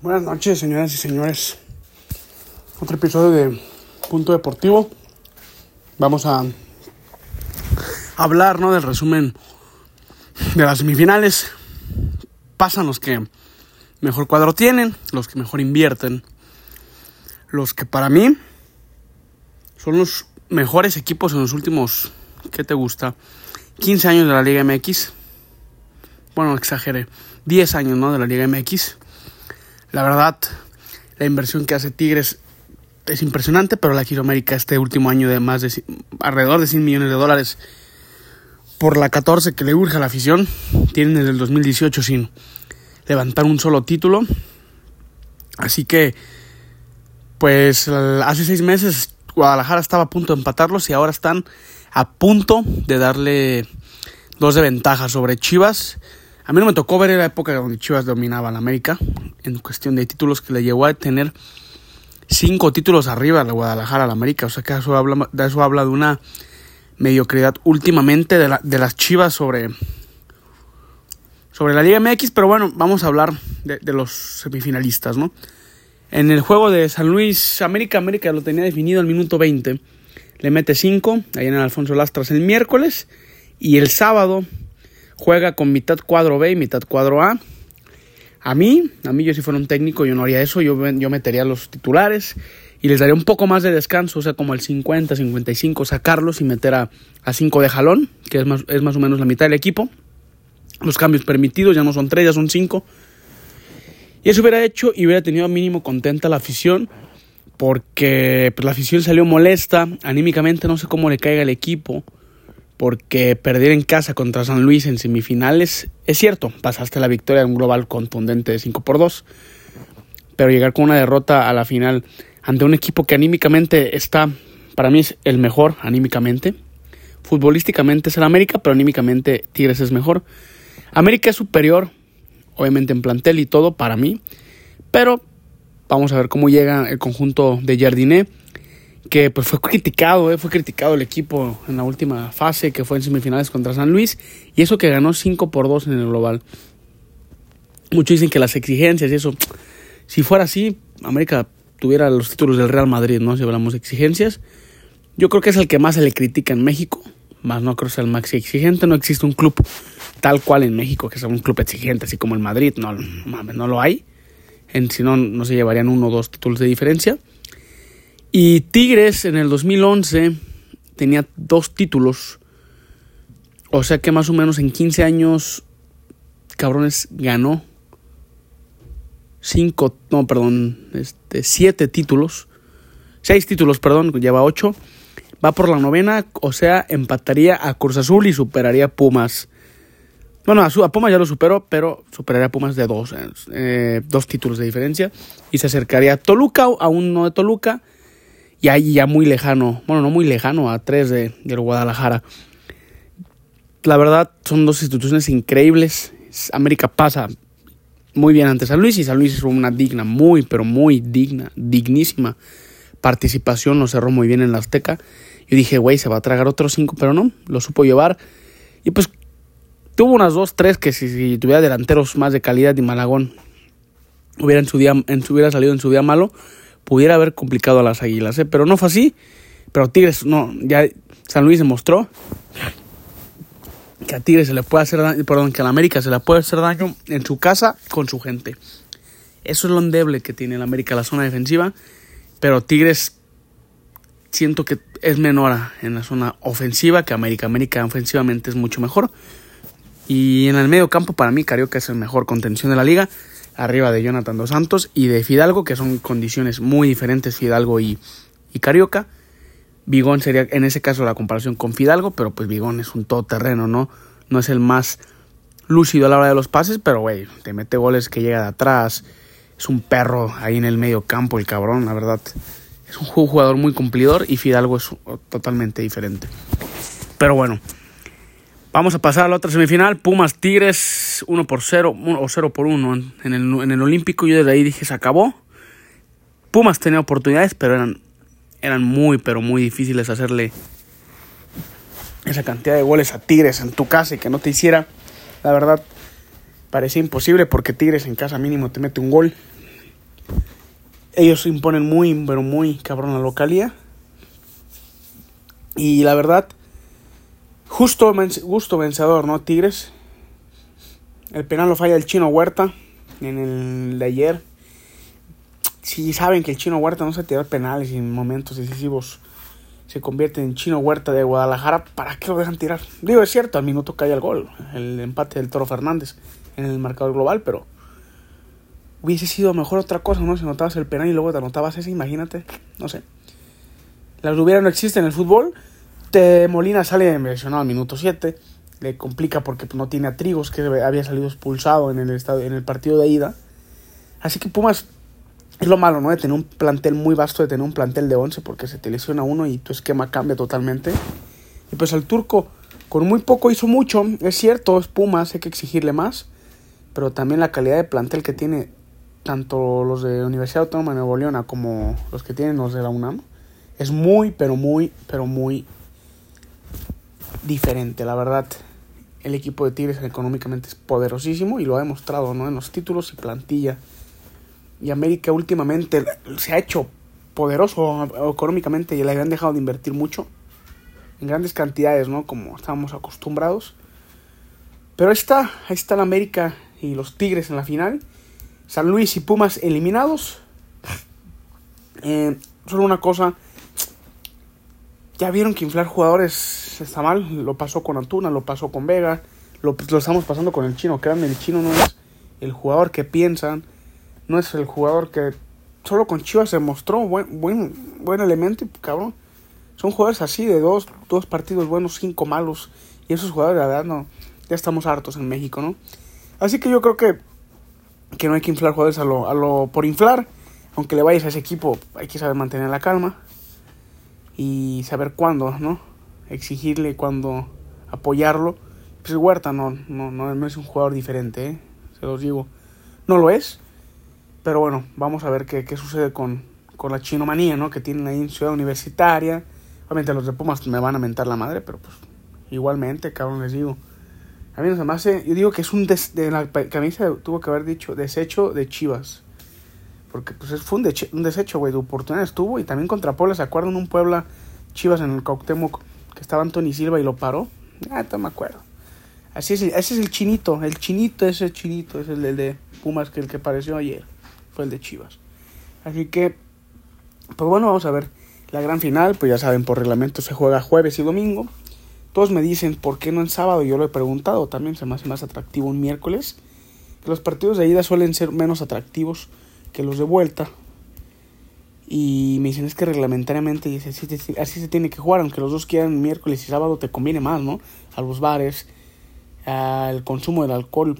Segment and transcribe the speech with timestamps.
[0.00, 1.58] Buenas noches, señoras y señores.
[2.78, 3.60] Otro episodio de
[4.08, 4.88] Punto Deportivo.
[5.98, 6.44] Vamos a
[8.16, 8.72] hablar ¿no?
[8.72, 9.34] del resumen
[10.54, 11.50] de las semifinales.
[12.56, 13.26] Pasan los que
[14.00, 16.22] mejor cuadro tienen, los que mejor invierten,
[17.48, 18.38] los que para mí
[19.78, 22.12] son los mejores equipos en los últimos,
[22.52, 23.16] ¿qué te gusta?
[23.80, 25.12] 15 años de la Liga MX.
[26.36, 27.08] Bueno, exageré.
[27.46, 28.12] 10 años ¿no?
[28.12, 28.96] de la Liga MX
[29.92, 30.38] la verdad,
[31.18, 32.38] la inversión que hace Tigres
[33.06, 35.84] es impresionante, pero la América este último año de más de
[36.20, 37.58] alrededor de 100 millones de dólares
[38.78, 40.46] por la 14 que le urge a la afición,
[40.92, 42.30] tienen desde el 2018 sin
[43.06, 44.20] levantar un solo título.
[45.56, 46.14] Así que,
[47.38, 51.44] pues hace seis meses Guadalajara estaba a punto de empatarlos y ahora están
[51.92, 53.66] a punto de darle
[54.38, 55.98] dos de ventaja sobre Chivas.
[56.48, 58.98] A mí no me tocó ver la época donde Chivas dominaba la América
[59.44, 61.34] en cuestión de títulos que le llegó a tener
[62.26, 64.46] cinco títulos arriba de Guadalajara a la América.
[64.46, 66.20] O sea que eso habla, de eso habla de una
[66.96, 69.68] mediocridad últimamente de, de las Chivas sobre,
[71.52, 72.30] sobre la Liga MX.
[72.30, 73.34] Pero bueno, vamos a hablar
[73.64, 75.32] de, los semifinalistas, ¿no?
[76.10, 79.80] En el juego de San Luis, América, América lo tenía definido al minuto 20.
[80.38, 83.06] Le mete 5, ahí en Alfonso Lastras el miércoles.
[83.58, 84.46] Y el sábado
[85.18, 87.38] juega con mitad cuadro B y mitad cuadro A.
[88.40, 91.10] A mí, a mí yo si fuera un técnico yo no haría eso, yo, yo
[91.10, 92.36] metería los titulares
[92.80, 96.40] y les daría un poco más de descanso, o sea, como el 50, 55, sacarlos
[96.40, 96.90] y meter a,
[97.24, 99.90] a 5 de jalón, que es más, es más o menos la mitad del equipo.
[100.80, 102.84] Los cambios permitidos ya no son 3, ya son 5.
[104.22, 106.88] Y eso hubiera hecho y hubiera tenido mínimo contenta la afición,
[107.56, 112.04] porque pues, la afición salió molesta, anímicamente no sé cómo le caiga el equipo
[112.78, 117.48] porque perder en casa contra San Luis en semifinales es cierto, pasaste la victoria en
[117.48, 119.26] un global contundente de 5 por 2,
[120.36, 122.04] pero llegar con una derrota a la final
[122.42, 124.30] ante un equipo que anímicamente está,
[124.74, 126.54] para mí es el mejor anímicamente,
[127.24, 130.24] futbolísticamente es el América, pero anímicamente Tigres es mejor.
[130.92, 131.90] América es superior,
[132.54, 134.22] obviamente en plantel y todo, para mí,
[134.90, 135.20] pero
[135.88, 138.28] vamos a ver cómo llega el conjunto de Jardiné
[139.08, 142.98] que pues fue criticado, eh, fue criticado el equipo en la última fase que fue
[142.98, 144.18] en semifinales contra San Luis
[144.54, 146.42] y eso que ganó 5 por 2 en el global.
[147.90, 149.34] Muchos dicen que las exigencias y eso,
[150.06, 151.48] si fuera así, América
[151.78, 153.36] tuviera los títulos del Real Madrid, ¿no?
[153.36, 154.40] Si hablamos de exigencias.
[155.16, 157.02] Yo creo que es el que más se le critica en México,
[157.42, 159.54] más no creo que sea el más exigente, no existe un club
[160.20, 163.66] tal cual en México que sea un club exigente, así como el Madrid, no, no
[163.66, 164.04] lo hay.
[164.72, 167.18] En, si no, no se llevarían uno o dos títulos de diferencia.
[168.40, 170.36] Y Tigres en el 2011
[170.94, 172.38] tenía dos títulos.
[173.72, 175.64] O sea que más o menos en 15 años,
[176.56, 177.64] cabrones, ganó
[179.40, 182.46] cinco, no, perdón, este, siete títulos.
[183.22, 184.72] Seis títulos, perdón, lleva ocho.
[185.44, 189.48] Va por la novena, o sea, empataría a Cruz Azul y superaría a Pumas.
[190.46, 193.12] Bueno, a, Pumas ya lo superó, pero superaría a Pumas de dos,
[193.52, 195.10] eh, dos títulos de diferencia.
[195.50, 197.82] Y se acercaría a Toluca, a uno de Toluca
[198.60, 202.22] y ahí ya muy lejano, bueno, no muy lejano, a tres de, del Guadalajara.
[203.84, 206.12] La verdad, son dos instituciones increíbles.
[206.52, 207.28] América pasa
[208.14, 211.52] muy bien ante San Luis y San Luis hizo una digna, muy, pero muy digna,
[211.54, 212.36] dignísima
[213.00, 213.78] participación.
[213.78, 214.98] Lo cerró muy bien en la Azteca.
[215.48, 218.18] Yo dije, güey, se va a tragar otros cinco, pero no, lo supo llevar.
[218.84, 219.08] Y pues
[219.94, 223.32] tuvo unas dos, tres que si, tuviera delanteros más de calidad y Malagón
[224.40, 226.32] hubiera, en su día, en, hubiera salido en su día malo,
[226.88, 228.46] pudiera haber complicado a las Águilas, ¿eh?
[228.46, 229.14] pero no fue así.
[229.72, 230.88] Pero Tigres, no, ya
[231.28, 232.08] San Luis demostró
[234.06, 236.18] que a Tigres se le puede hacer daño, perdón, que a la América se le
[236.20, 238.56] puede hacer daño en su casa con su gente.
[239.44, 241.74] Eso es lo endeble que tiene el América, la zona defensiva.
[242.40, 243.16] Pero Tigres
[244.30, 247.44] siento que es menor en la zona ofensiva que América.
[247.44, 249.10] América ofensivamente es mucho mejor.
[250.06, 253.10] Y en el medio campo, para mí, Carioca es el mejor contención de la liga
[253.58, 257.98] arriba de Jonathan Dos Santos y de Fidalgo, que son condiciones muy diferentes, Fidalgo y,
[258.60, 259.06] Carioca.
[259.84, 263.68] Vigón sería en ese caso la comparación con Fidalgo, pero pues Vigón es un todoterreno,
[263.68, 263.88] ¿no?
[264.30, 264.98] No es el más
[265.66, 268.48] lúcido a la hora de los pases, pero güey, te mete goles que llega de
[268.48, 269.04] atrás.
[269.58, 272.20] Es un perro ahí en el medio campo, el cabrón, la verdad.
[272.88, 274.90] Es un jugador muy cumplidor y Fidalgo es
[275.28, 276.28] totalmente diferente.
[277.16, 277.60] Pero bueno,
[278.78, 279.96] Vamos a pasar a la otra semifinal.
[279.96, 282.94] Pumas Tigres 1 por 0 o 0 por 1
[283.24, 284.28] en el, en el Olímpico.
[284.28, 285.34] Yo desde ahí dije se acabó.
[286.52, 288.00] Pumas tenía oportunidades, pero eran,
[288.62, 290.52] eran muy, pero muy difíciles hacerle
[292.24, 294.86] esa cantidad de goles a Tigres en tu casa y que no te hiciera.
[295.42, 295.82] La verdad,
[296.70, 299.34] parecía imposible porque Tigres en casa mínimo te mete un gol.
[301.14, 303.74] Ellos imponen muy, pero muy cabrón la localía.
[305.74, 306.46] Y la verdad,
[307.78, 309.40] justo, justo vencedor, ¿no?
[309.40, 309.92] Tigres.
[311.30, 312.74] El penal lo falla el chino Huerta
[313.20, 314.42] en el de ayer.
[315.82, 319.20] Si saben que el chino Huerta no se tira penales y en momentos decisivos
[319.86, 322.80] se convierte en chino Huerta de Guadalajara, ¿para qué lo dejan tirar?
[323.00, 326.16] Digo, es cierto, al minuto cae el gol, el empate del Toro Fernández
[326.56, 327.64] en el marcador global, pero
[329.02, 330.36] hubiese sido mejor otra cosa, ¿no?
[330.36, 332.44] Si anotabas el penal y luego te anotabas ese, imagínate,
[332.78, 333.02] no sé.
[334.20, 335.54] La hubiera no existe en el fútbol.
[336.10, 338.36] Te Molina sale mencionado al minuto 7.
[338.80, 342.40] Le complica porque pues, no tiene a Trigos, que había salido expulsado en el, estado,
[342.40, 343.34] en el partido de ida.
[344.20, 344.86] Así que Pumas
[345.60, 346.10] es lo malo, ¿no?
[346.10, 348.90] De tener un plantel muy vasto, de tener un plantel de 11, porque se te
[348.90, 350.92] lesiona uno y tu esquema cambia totalmente.
[351.72, 352.48] Y pues al turco,
[352.88, 354.04] con muy poco hizo mucho.
[354.20, 356.26] Es cierto, es Pumas, hay que exigirle más.
[356.94, 358.70] Pero también la calidad de plantel que tiene
[359.24, 362.88] tanto los de Universidad Autónoma de Nuevo León como los que tienen los de la
[362.88, 363.20] UNAM
[363.78, 365.66] es muy, pero muy, pero muy
[367.48, 368.46] diferente, la verdad.
[369.24, 372.46] El equipo de Tigres económicamente es poderosísimo y lo ha demostrado, ¿no?
[372.46, 373.78] En los títulos y plantilla.
[374.80, 376.04] Y América últimamente
[376.36, 376.86] se ha hecho
[377.34, 380.28] poderoso económicamente y le habían dejado de invertir mucho.
[381.20, 382.24] En grandes cantidades, ¿no?
[382.24, 383.74] Como estábamos acostumbrados.
[384.94, 388.00] Pero ahí está, ahí está la América y los Tigres en la final.
[388.68, 390.38] San Luis y Pumas eliminados.
[392.02, 392.36] Eh,
[392.66, 393.34] solo una cosa
[395.18, 397.44] ya vieron que inflar jugadores está mal.
[397.44, 399.20] Lo pasó con Antuna, lo pasó con Vega.
[399.62, 401.00] Lo, lo estamos pasando con el chino.
[401.00, 401.96] Créanme, el chino no es
[402.40, 403.64] el jugador que piensan.
[404.28, 405.32] No es el jugador que
[405.82, 408.64] solo con Chivas se mostró buen, buen, buen elemento.
[408.64, 409.12] Y, cabrón,
[409.74, 412.70] son jugadores así de dos, dos partidos buenos, cinco malos.
[413.08, 414.06] Y esos jugadores, la verdad, no,
[414.48, 415.74] ya estamos hartos en México, ¿no?
[416.38, 417.18] Así que yo creo que,
[418.18, 420.28] que no hay que inflar jugadores a lo, a lo por inflar.
[420.76, 423.16] Aunque le vayas a ese equipo, hay que saber mantener la calma
[424.38, 425.80] y saber cuándo, ¿no?
[426.30, 427.48] Exigirle cuándo
[427.90, 428.56] apoyarlo.
[429.02, 431.58] Pues Huerta no, no, no, es un jugador diferente, ¿eh?
[431.98, 432.46] se los digo.
[433.06, 433.58] No lo es,
[434.42, 436.42] pero bueno, vamos a ver qué, qué sucede con,
[436.76, 437.68] con la chinomanía, ¿no?
[437.68, 439.42] Que tienen ahí en Ciudad Universitaria.
[439.86, 441.94] Obviamente los de Pumas me van a mentar la madre, pero pues
[442.50, 443.76] igualmente, cabrón, les digo.
[444.54, 447.12] A mí no se me hace, yo digo que es un des, de la camisa
[447.22, 449.24] tuvo que haber dicho desecho de Chivas.
[450.10, 452.58] Porque pues fue un, desecho, güey, de oportunidades tuvo.
[452.58, 453.76] Y también contra Puebla, ¿se acuerdan?
[453.76, 454.24] Un Puebla
[454.74, 455.82] Chivas en el Cauctemoc
[456.14, 457.48] que estaba Anthony Silva y lo paró.
[457.90, 458.58] Ah, no me acuerdo.
[459.34, 463.20] Así es, ese es el chinito, el chinito, ese chinito, es el, de Pumas que
[463.20, 464.04] el que apareció ayer.
[464.52, 465.18] Fue el de Chivas.
[465.84, 466.34] Así que,
[467.36, 468.08] pues bueno, vamos a ver.
[468.50, 471.46] La gran final, pues ya saben, por reglamento se juega jueves y domingo.
[472.12, 473.62] Todos me dicen, ¿por qué no en sábado?
[473.62, 476.38] Yo lo he preguntado, también se me hace más atractivo un miércoles.
[477.06, 479.28] Los partidos de ida suelen ser menos atractivos
[479.72, 480.48] que los de vuelta.
[481.86, 484.06] Y me dicen, es que reglamentariamente así,
[484.38, 487.40] así se tiene que jugar, aunque los dos quieran miércoles y sábado, te conviene más,
[487.40, 487.60] ¿no?
[487.96, 488.66] A los bares,
[489.46, 490.98] al consumo del alcohol,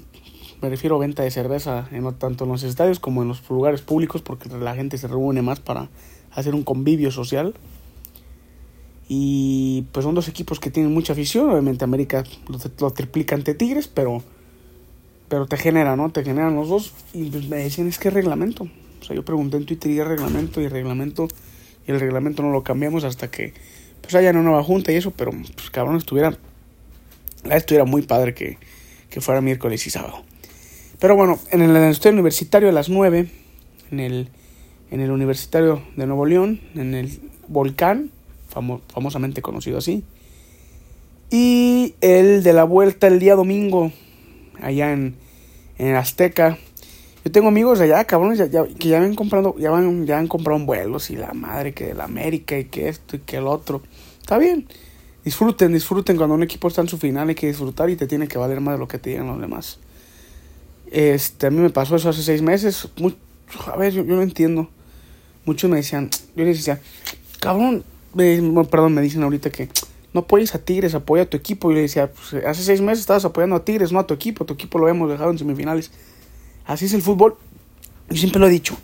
[0.63, 3.83] me refiero a venta de cerveza, en, tanto en los estadios como en los lugares
[3.83, 5.89] públicos, porque la gente se reúne más para
[6.33, 7.55] hacer un convivio social.
[9.09, 13.55] Y pues son dos equipos que tienen mucha afición, obviamente América lo, lo triplica ante
[13.55, 14.23] Tigres, pero
[15.29, 16.11] pero te genera, ¿no?
[16.11, 16.95] Te generan los dos.
[17.13, 18.65] Y pues me decían, es que reglamento.
[19.01, 21.29] O sea, yo pregunté en Twitter y reglamento y reglamento.
[21.87, 23.55] Y el reglamento no lo cambiamos hasta que
[24.01, 25.11] pues haya una nueva junta y eso.
[25.11, 26.37] Pero pues cabrón, estuviera.
[27.45, 28.59] Estuviera muy padre que,
[29.11, 30.23] que fuera miércoles y sábado.
[30.99, 33.29] Pero bueno, en el estudio universitario a las 9,
[33.93, 34.29] en el,
[34.91, 38.11] en el Universitario de Nuevo León, en el Volcán,
[38.49, 40.03] famosamente conocido así.
[41.31, 43.93] Y el de la vuelta el día domingo
[44.63, 45.17] allá en,
[45.79, 46.59] en Azteca.
[47.25, 50.59] Yo tengo amigos allá, cabrones, ya, que ya van comprando, ya van, ya han comprado
[50.65, 53.83] vuelos y la madre que de la América y que esto y que el otro.
[54.21, 54.67] Está bien.
[55.25, 56.17] Disfruten, disfruten.
[56.17, 58.61] Cuando un equipo está en su final hay que disfrutar y te tiene que valer
[58.61, 59.79] más de lo que te digan los demás.
[60.91, 62.89] Este, a mí me pasó eso hace seis meses.
[63.67, 64.69] a ver, yo, no entiendo.
[65.45, 66.81] Muchos me decían, yo les decía,
[67.41, 67.85] cabrón,
[68.71, 69.69] perdón, me dicen ahorita que
[70.19, 71.71] no apoyes a Tigres, apoya a tu equipo.
[71.71, 74.45] Y le decía, pues, hace seis meses estabas apoyando a Tigres, no a tu equipo.
[74.45, 75.93] Tu equipo lo hemos dejado en semifinales.
[76.67, 77.37] Así es el fútbol.
[78.11, 78.77] Yo siempre lo he dicho.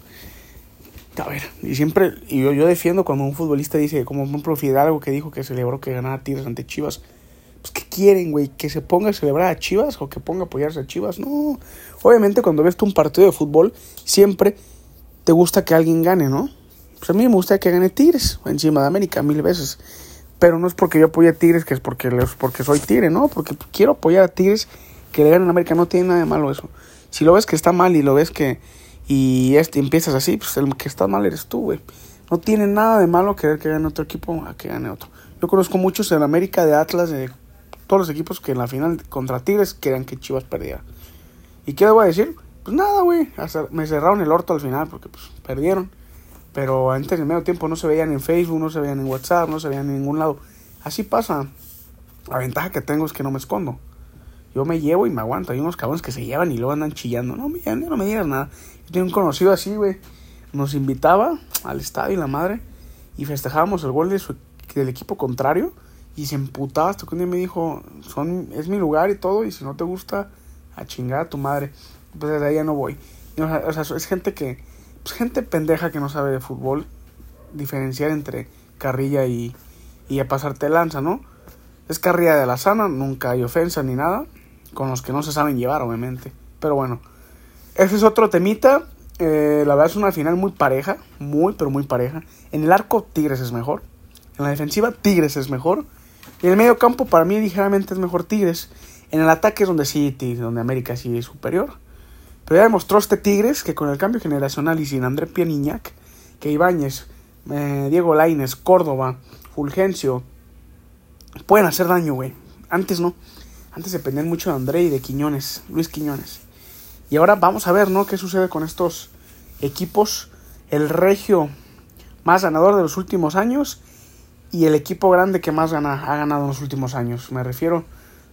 [1.16, 4.76] A ver, y siempre, y yo, yo defiendo cuando un futbolista dice, como un profe
[4.76, 7.02] algo que dijo que celebró que ganaba Tigres ante Chivas.
[7.60, 8.48] Pues, ¿qué quieren, güey?
[8.48, 11.18] ¿Que se ponga a celebrar a Chivas o que ponga a apoyarse a Chivas?
[11.18, 11.58] No.
[12.02, 13.72] Obviamente, cuando ves tú un partido de fútbol,
[14.04, 14.56] siempre
[15.24, 16.50] te gusta que alguien gane, ¿no?
[16.98, 19.78] Pues a mí me gusta que gane Tigres encima de América mil veces.
[20.38, 23.28] Pero no es porque yo apoye a Tigres, que es porque, porque soy Tigre, ¿no?
[23.28, 24.68] Porque quiero apoyar a Tigres
[25.12, 25.74] que le ganen a América.
[25.74, 26.68] No tiene nada de malo eso.
[27.10, 28.58] Si lo ves que está mal y lo ves que,
[29.06, 31.80] y este empiezas así, pues el que está mal eres tú, güey.
[32.30, 35.08] No tiene nada de malo querer que gane otro equipo a que gane otro.
[35.40, 37.30] Yo conozco muchos en América de Atlas, de
[37.86, 40.82] todos los equipos que en la final contra Tigres querían que Chivas perdiera.
[41.66, 42.34] ¿Y qué debo decir?
[42.62, 43.28] Pues nada, güey.
[43.70, 45.90] Me cerraron el orto al final porque pues perdieron.
[46.54, 49.06] Pero antes en el medio tiempo no se veían en Facebook, no se veían en
[49.06, 50.38] WhatsApp, no se veían en ningún lado.
[50.84, 51.48] Así pasa.
[52.28, 53.78] La ventaja que tengo es que no me escondo.
[54.54, 55.52] Yo me llevo y me aguanto.
[55.52, 57.34] Hay unos cabrones que se llevan y luego andan chillando.
[57.34, 58.50] No, mira, no me digas nada.
[58.86, 59.98] Yo tengo un conocido así, güey.
[60.52, 62.60] Nos invitaba al estadio y la madre.
[63.18, 64.36] Y festejábamos el gol de su,
[64.76, 65.72] del equipo contrario.
[66.14, 69.44] Y se emputaba hasta que un día me dijo, son, es mi lugar y todo.
[69.44, 70.30] Y si no te gusta,
[70.76, 71.72] a chingar a tu madre.
[72.16, 72.96] Pues desde ahí ya no voy.
[73.38, 74.62] o sea, es gente que
[75.04, 76.86] pues, gente pendeja que no sabe de fútbol
[77.52, 79.54] diferenciar entre carrilla y,
[80.08, 81.20] y a pasarte lanza, ¿no?
[81.88, 84.24] Es carrilla de la sana, nunca hay ofensa ni nada,
[84.72, 86.32] con los que no se saben llevar, obviamente.
[86.58, 87.00] Pero bueno,
[87.74, 88.84] ese es otro temita.
[89.18, 92.22] Eh, la verdad es una final muy pareja, muy, pero muy pareja.
[92.52, 93.82] En el arco, Tigres es mejor.
[94.38, 95.84] En la defensiva, Tigres es mejor.
[96.42, 98.70] En el medio campo, para mí, ligeramente es mejor Tigres.
[99.10, 101.74] En el ataque es donde sí, donde América sí es superior.
[102.44, 105.92] Pero ya demostró este Tigres que con el cambio generacional y sin André Pianiñac,
[106.40, 107.06] que Ibáñez,
[107.50, 109.16] eh, Diego Laines, Córdoba,
[109.54, 110.22] Fulgencio,
[111.46, 112.34] pueden hacer daño, güey.
[112.68, 113.14] Antes no.
[113.72, 116.40] Antes dependían mucho de André y de Quiñones, Luis Quiñones.
[117.10, 118.06] Y ahora vamos a ver, ¿no?
[118.06, 119.10] ¿Qué sucede con estos
[119.60, 120.30] equipos?
[120.70, 121.48] El regio
[122.24, 123.80] más ganador de los últimos años
[124.50, 127.32] y el equipo grande que más gana, ha ganado en los últimos años.
[127.32, 127.84] Me refiero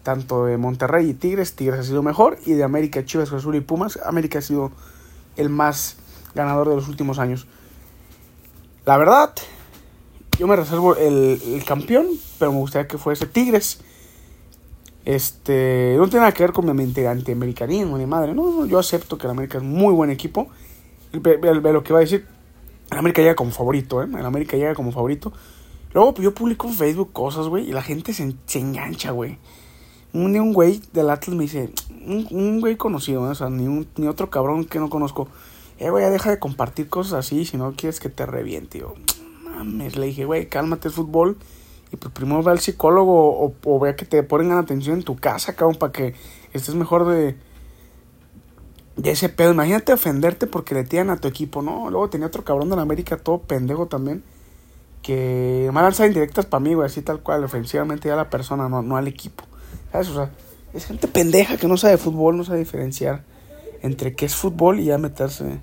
[0.04, 3.62] tanto de Monterrey y Tigres, Tigres ha sido mejor, y de América, Chivas, Azul y
[3.62, 4.72] Pumas, América ha sido
[5.38, 5.98] el más
[6.36, 7.48] ganador de los últimos años.
[8.86, 9.34] La verdad,
[10.40, 12.08] yo me reservo el, campeón,
[12.40, 13.82] pero me gustaría que fuese Tigres.
[15.06, 18.34] Este, no tiene nada que ver con mi anti-americanismo ni madre.
[18.34, 20.50] No, yo acepto que el América es muy buen equipo.
[21.12, 22.26] lo que va a decir,
[22.90, 24.08] el América llega como favorito, ¿eh?
[24.08, 25.32] El América llega como favorito.
[25.94, 29.38] Luego pues, yo publico en Facebook cosas, güey, y la gente se, se engancha, güey.
[30.14, 31.72] Un, un güey del Atlas me dice,
[32.06, 35.28] un, güey conocido, o sea, ni, un, ni otro cabrón que no conozco.
[35.80, 38.80] Eh, güey, ya deja de compartir cosas así si no quieres que te reviente.
[38.80, 38.94] Yo,
[39.44, 41.38] mames, le dije, güey, cálmate el fútbol.
[41.92, 45.18] Y pues primero ve al psicólogo o, o vea que te pongan atención en tu
[45.18, 46.16] casa, cabrón, para que
[46.54, 47.36] estés mejor de,
[48.96, 49.52] de ese pedo.
[49.52, 51.90] Imagínate ofenderte porque le tiran a tu equipo, ¿no?
[51.90, 54.24] Luego tenía otro cabrón de la América, todo pendejo también,
[55.02, 58.70] que me lanzaba indirectas para mí, güey, así tal cual, ofensivamente ya a la persona,
[58.70, 59.44] no, no al equipo.
[60.74, 63.24] Es gente pendeja que no sabe fútbol, no sabe diferenciar
[63.82, 65.60] entre qué es fútbol y ya meterse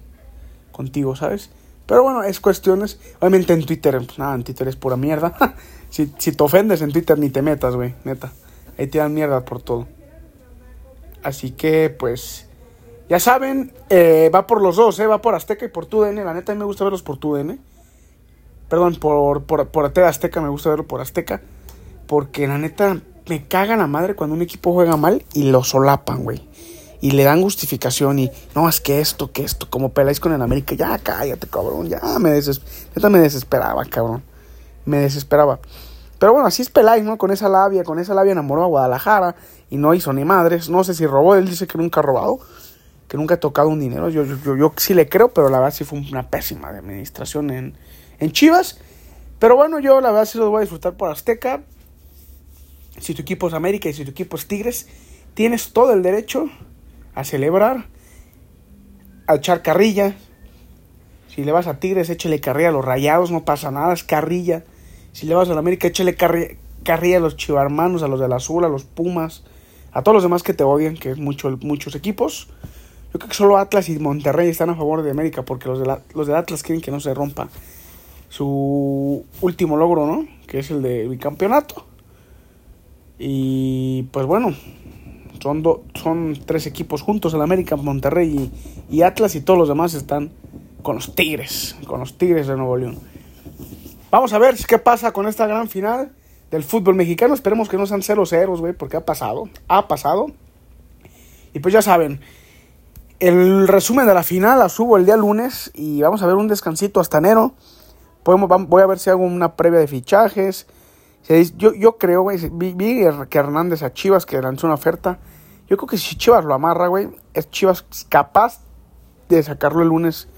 [0.72, 1.50] contigo, ¿sabes?
[1.86, 3.00] Pero bueno, es cuestiones.
[3.20, 5.34] Obviamente en Twitter, pues nada, en Twitter es pura mierda.
[5.90, 8.32] si, si te ofendes en Twitter, ni te metas, güey, neta.
[8.78, 9.88] Ahí te dan mierda por todo.
[11.22, 12.46] Así que, pues,
[13.08, 15.06] ya saben, eh, va por los dos, ¿eh?
[15.06, 16.16] Va por Azteca y por TUDN.
[16.16, 17.58] La neta, a mí me gusta verlos por TUDN.
[18.68, 21.40] Perdón, por, por, por Azteca, me gusta verlo por Azteca.
[22.06, 26.24] Porque la neta, me cagan la madre cuando un equipo juega mal y lo solapan,
[26.24, 26.46] güey.
[27.00, 30.42] Y le dan justificación y, no, es que esto, que esto, como peláis con el
[30.42, 34.22] América, ya cállate, cabrón, ya me, me desesperaba, cabrón.
[34.84, 35.60] Me desesperaba.
[36.18, 37.16] Pero bueno, así es Peláez, ¿no?
[37.16, 39.36] Con esa labia, con esa labia enamoró a Guadalajara
[39.70, 40.68] y no hizo ni madres.
[40.68, 42.40] No sé si robó, él dice que nunca ha robado,
[43.06, 44.08] que nunca ha tocado un dinero.
[44.08, 47.78] Yo, yo, yo, sí le creo, pero la verdad sí fue una pésima administración en,
[48.18, 48.78] en Chivas.
[49.38, 51.62] Pero bueno, yo la verdad sí los voy a disfrutar por Azteca
[53.00, 54.88] si tu equipo es América y si tu equipo es Tigres,
[55.34, 56.50] tienes todo el derecho
[57.14, 57.86] a celebrar,
[59.26, 60.16] a echar carrilla.
[61.28, 64.64] Si le vas a Tigres, échale carrilla a los rayados, no pasa nada, es carrilla.
[65.12, 68.64] Si le vas a la América, échale carrilla, a los chivarmanos, a los del azul,
[68.64, 69.44] a los pumas,
[69.92, 72.48] a todos los demás que te odian, que es mucho, muchos equipos.
[73.12, 75.96] Yo creo que solo Atlas y Monterrey están a favor de América porque los de,
[76.14, 77.48] los de Atlas quieren que no se rompa
[78.28, 80.26] su último logro, ¿no?
[80.46, 81.87] Que es el de bicampeonato.
[83.18, 84.54] Y pues bueno,
[85.40, 88.50] son, son tres equipos juntos, el América, Monterrey
[88.90, 90.30] y, Atlas y todos los demás están
[90.82, 92.98] con los Tigres, con los Tigres de Nuevo León.
[94.10, 96.12] Vamos a ver qué pasa con esta gran final
[96.50, 97.34] del fútbol mexicano.
[97.34, 100.26] Esperemos que no sean 0-0, güey, porque ha pasado, ha pasado.
[101.52, 102.20] Y pues ya saben,
[103.18, 106.48] el resumen de la final la subo el día lunes y vamos a ver un
[106.48, 107.52] descansito hasta enero.
[108.22, 110.66] Podemos, voy a ver si hago una previa de fichajes
[111.56, 112.74] yo, yo creo, güey, vi,
[113.28, 115.18] que Hernández a Chivas que lanzó una oferta.
[115.68, 118.60] Yo creo que si Chivas lo amarra, güey, es Chivas capaz
[119.28, 120.28] de sacarlo el lunes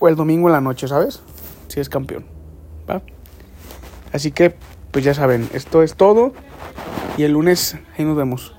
[0.00, 1.20] o el domingo en la noche, ¿sabes?
[1.68, 2.26] Si es campeón.
[2.88, 3.02] ¿va?
[4.12, 4.54] Así que,
[4.90, 6.32] pues ya saben, esto es todo.
[7.16, 8.57] Y el lunes ahí nos vemos.